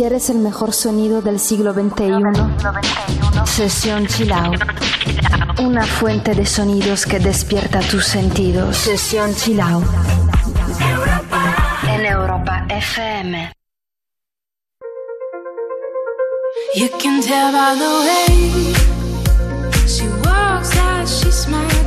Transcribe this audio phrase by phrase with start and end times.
[0.00, 2.22] ¿Quieres el mejor sonido del siglo XXI?
[3.44, 4.32] Sesión Chill
[5.62, 8.78] Una fuente de sonidos que despierta tus sentidos.
[8.78, 9.60] Sesión Chill
[11.86, 13.52] En Europa FM.
[16.76, 18.72] You can tell by the way
[19.86, 21.79] she walks that she smiles.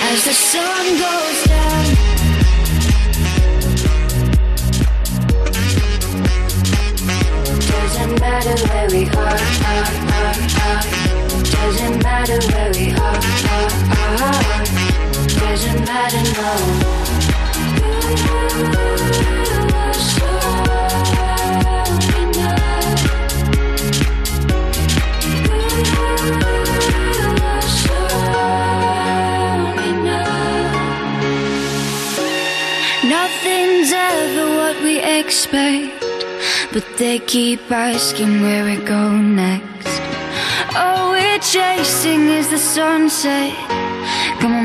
[0.00, 1.84] As the sun goes down
[7.66, 10.82] Doesn't matter where we are, are, are, are.
[11.42, 13.18] Doesn't matter where we are,
[13.50, 13.72] are,
[14.22, 15.07] are.
[15.28, 16.64] You are so enough.
[17.78, 17.88] You
[19.74, 20.48] are so.
[33.04, 36.04] Nothing's ever what we expect,
[36.72, 40.00] but they keep asking where we go next.
[40.74, 43.87] All we're chasing is the sunset.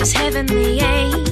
[0.00, 1.27] is heavenly aid.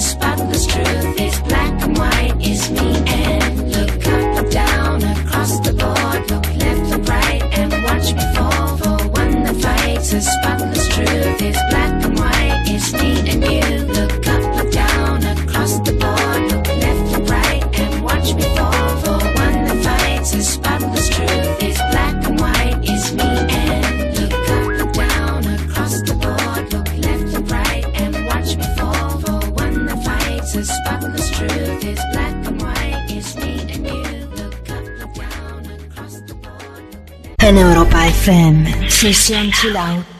[0.00, 0.29] Fights
[38.30, 40.04] FM, sesión chill out.
[40.04, 40.19] Get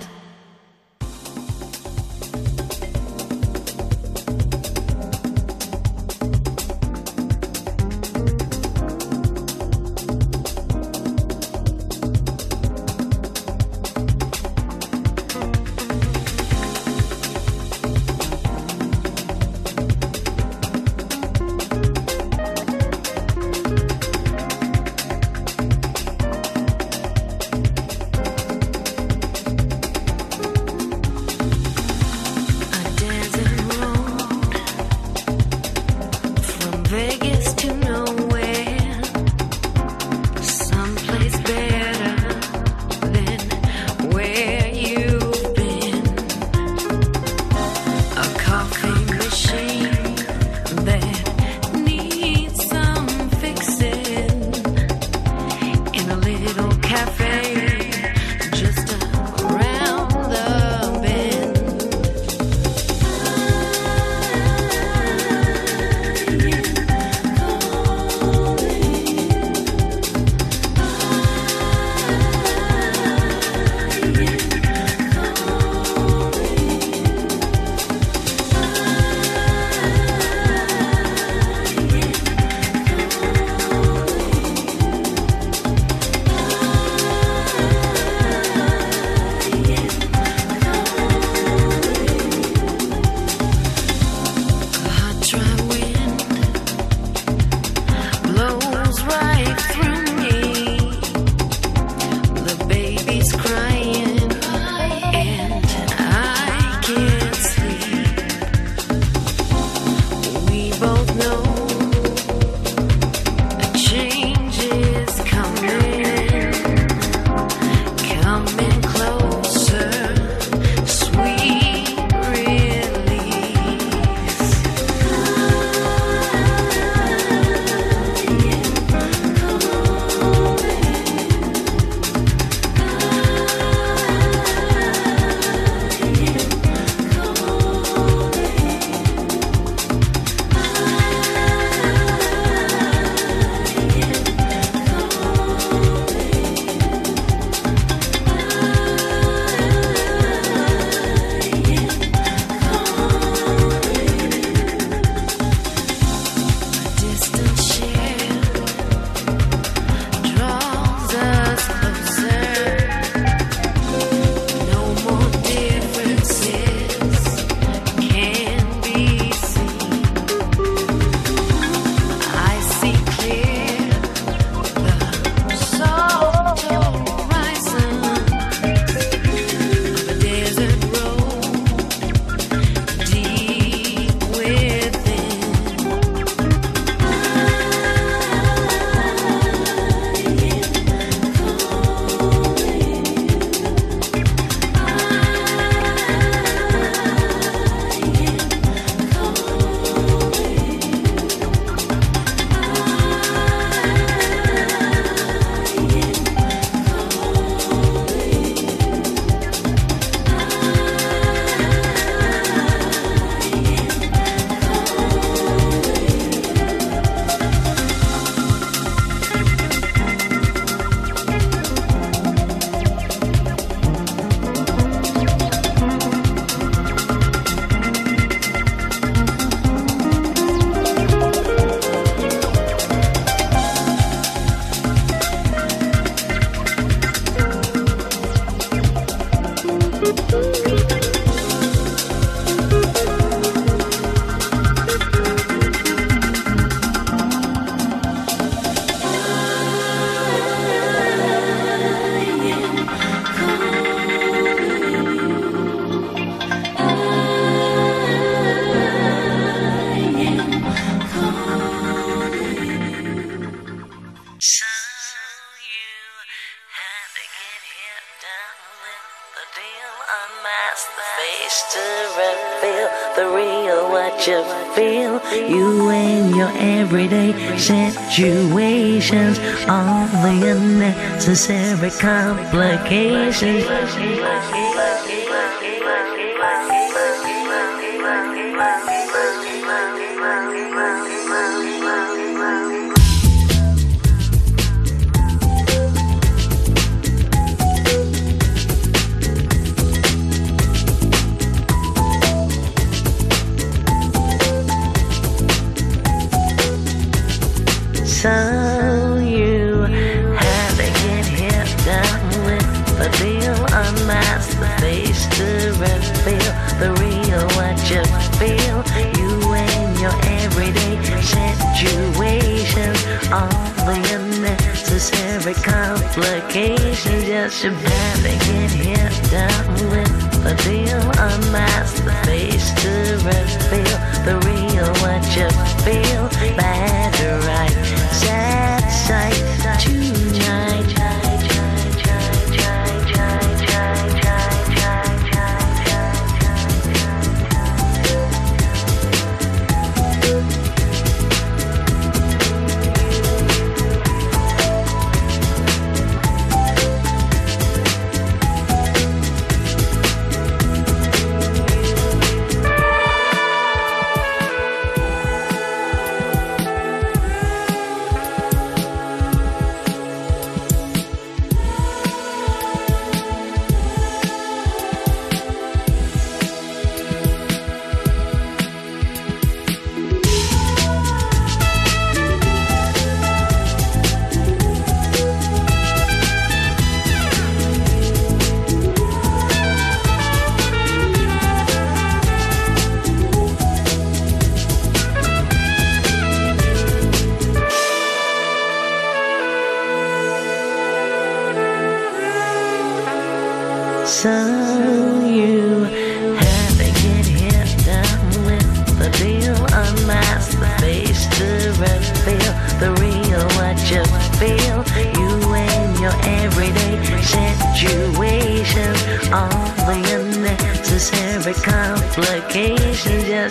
[278.20, 283.64] situations, all the unnecessary complications.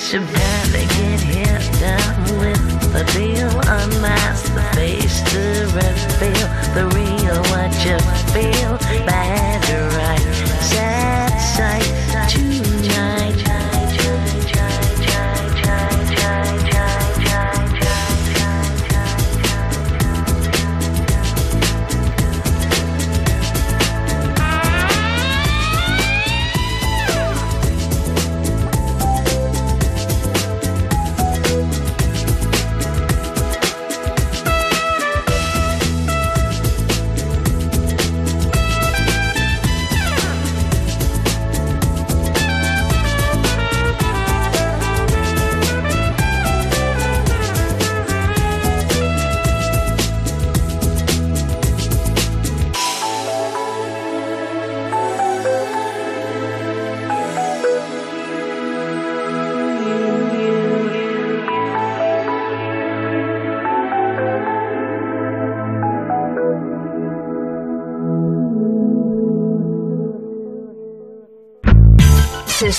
[0.09, 3.47] should barely get hit down with the deal.
[3.69, 6.08] Unmask the face, the rest.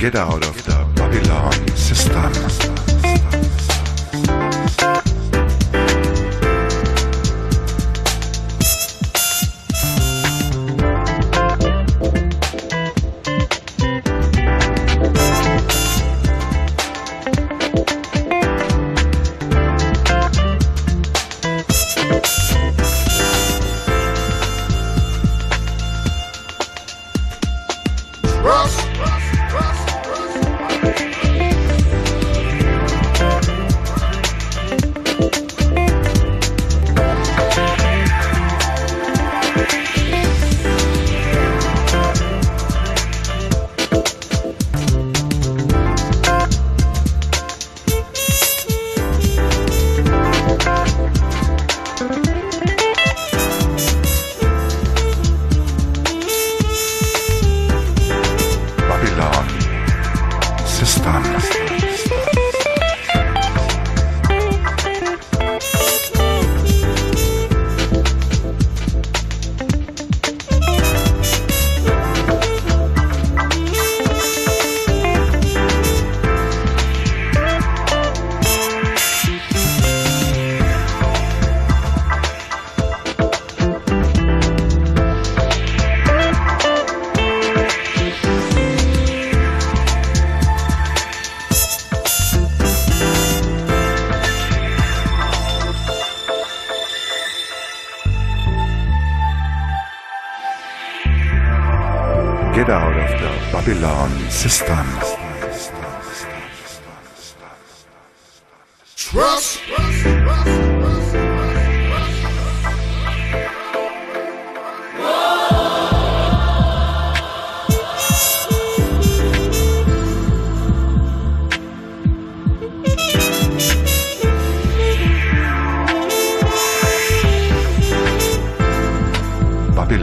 [0.00, 0.79] get out of the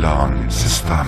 [0.07, 0.49] System.
[0.49, 1.07] system,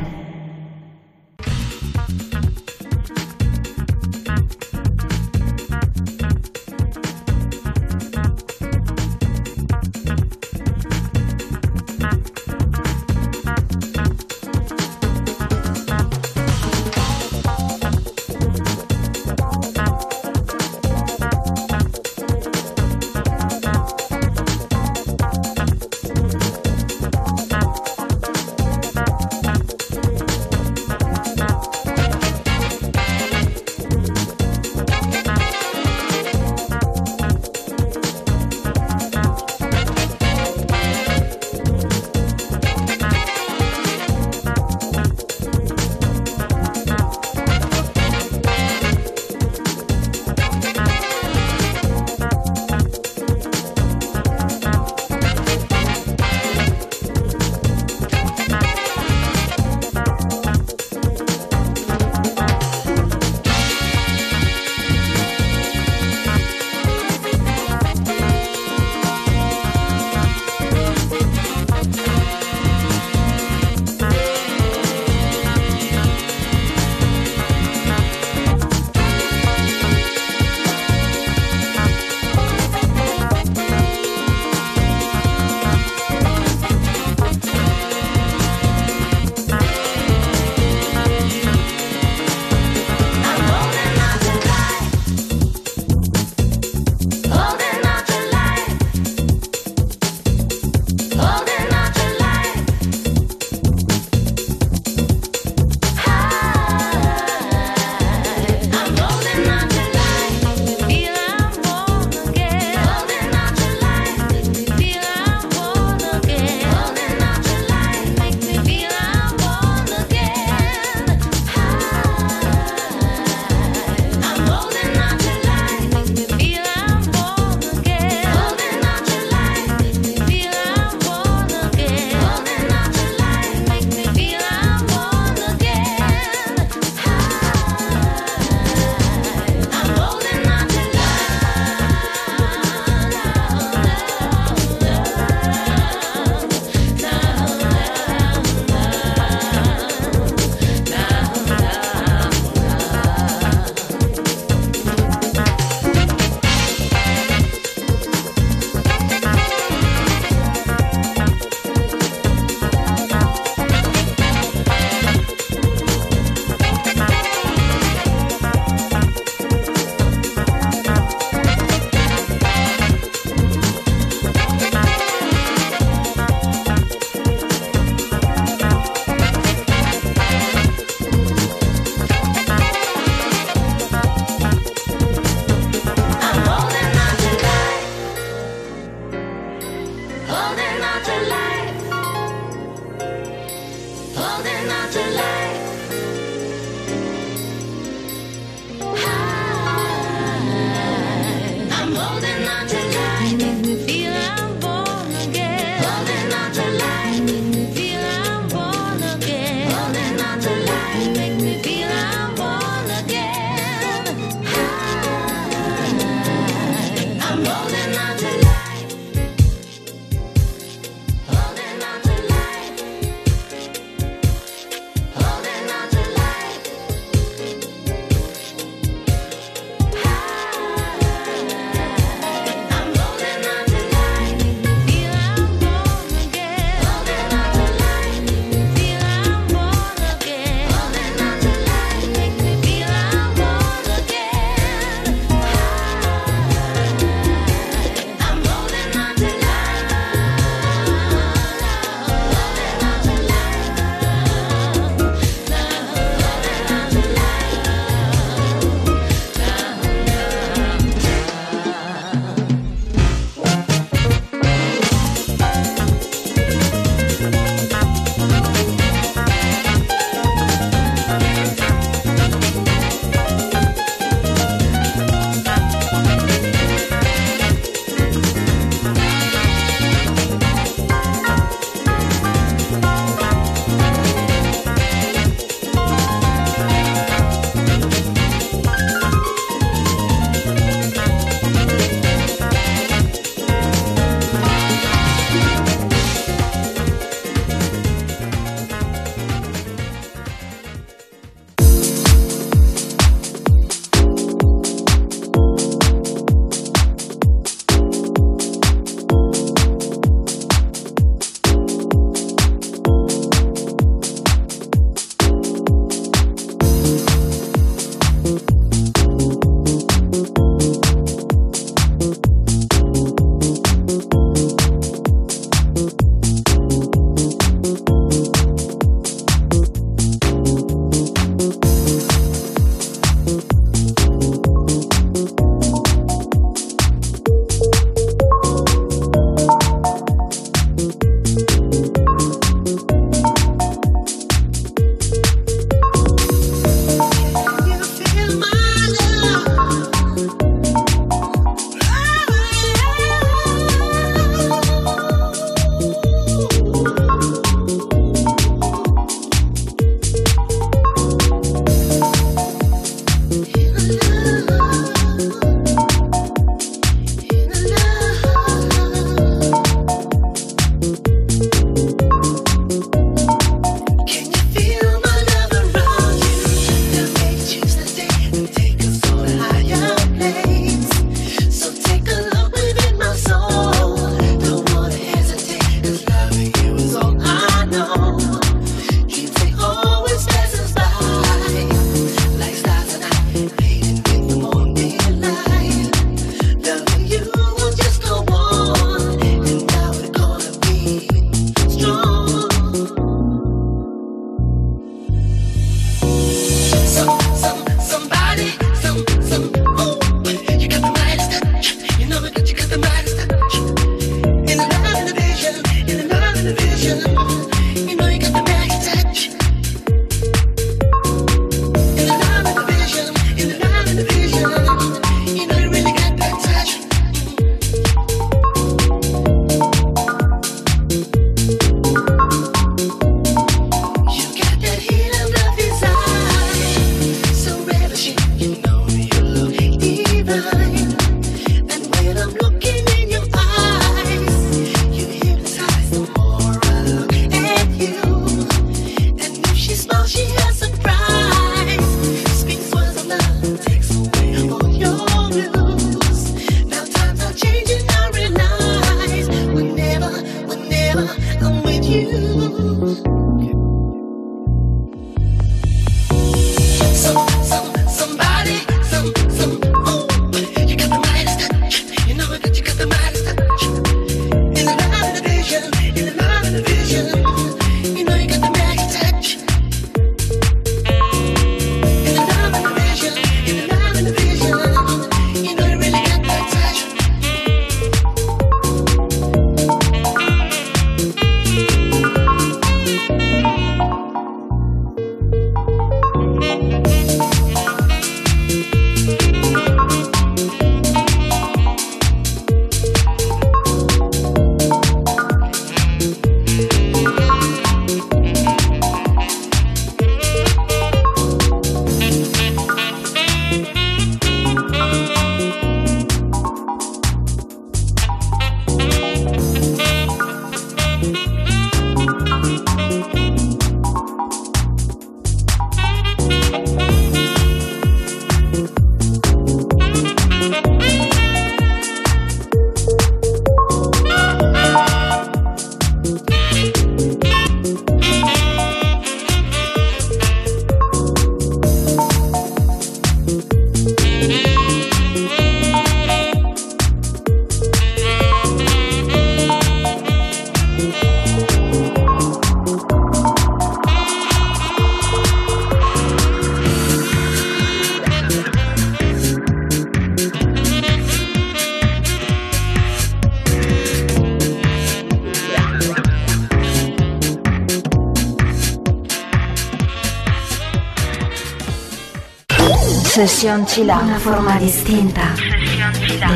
[573.27, 573.99] Session Chila.
[573.99, 575.21] Una forma distinta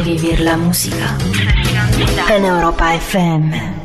[0.04, 1.16] di vivere la musica.
[2.30, 3.85] En Europa FM.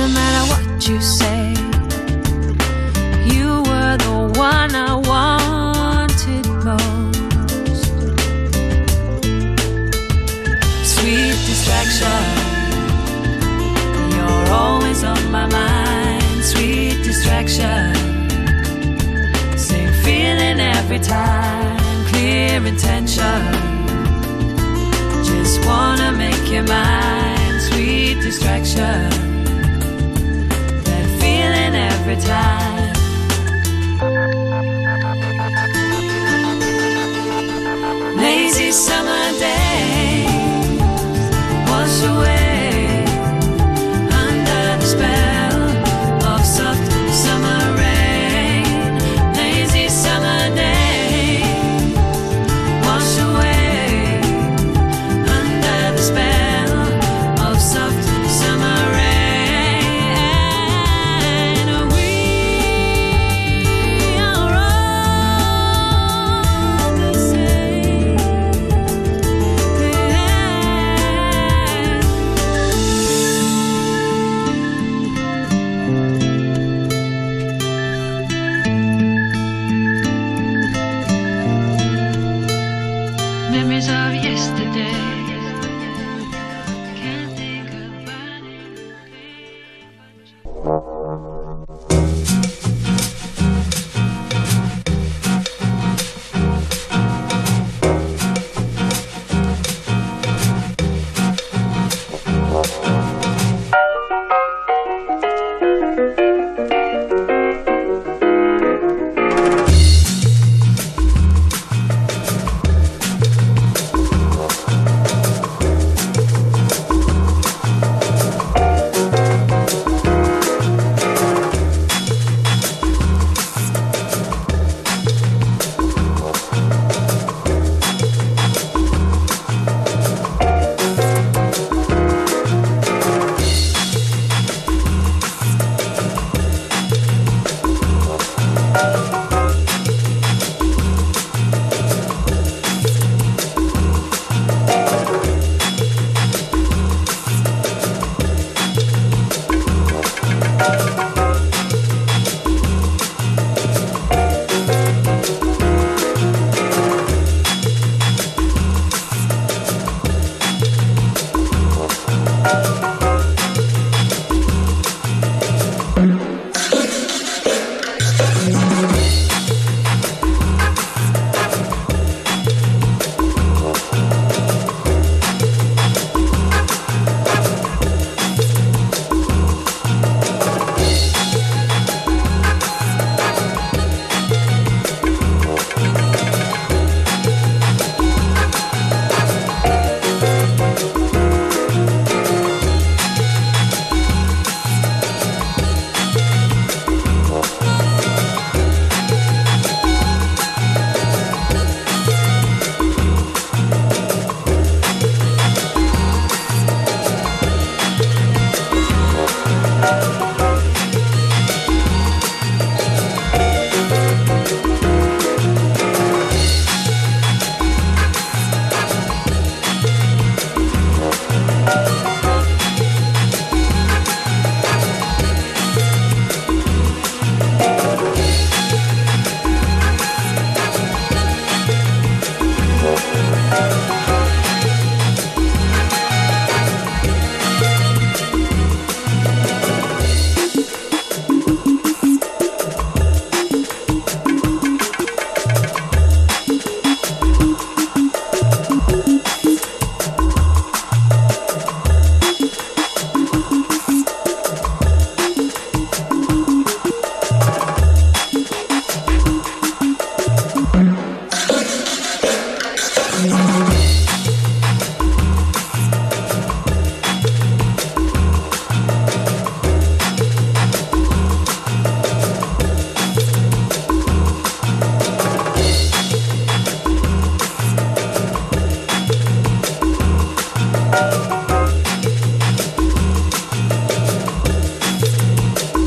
[0.00, 1.50] Doesn't matter what you say.
[3.34, 7.84] You were the one I wanted most.
[10.94, 12.22] Sweet distraction.
[14.14, 16.44] You're always on my mind.
[16.44, 17.92] Sweet distraction.
[19.58, 21.76] Same feeling every time.
[22.06, 23.42] Clear intention.
[25.22, 27.60] Just wanna make you mine.
[27.68, 29.29] Sweet distraction
[32.10, 32.79] every time.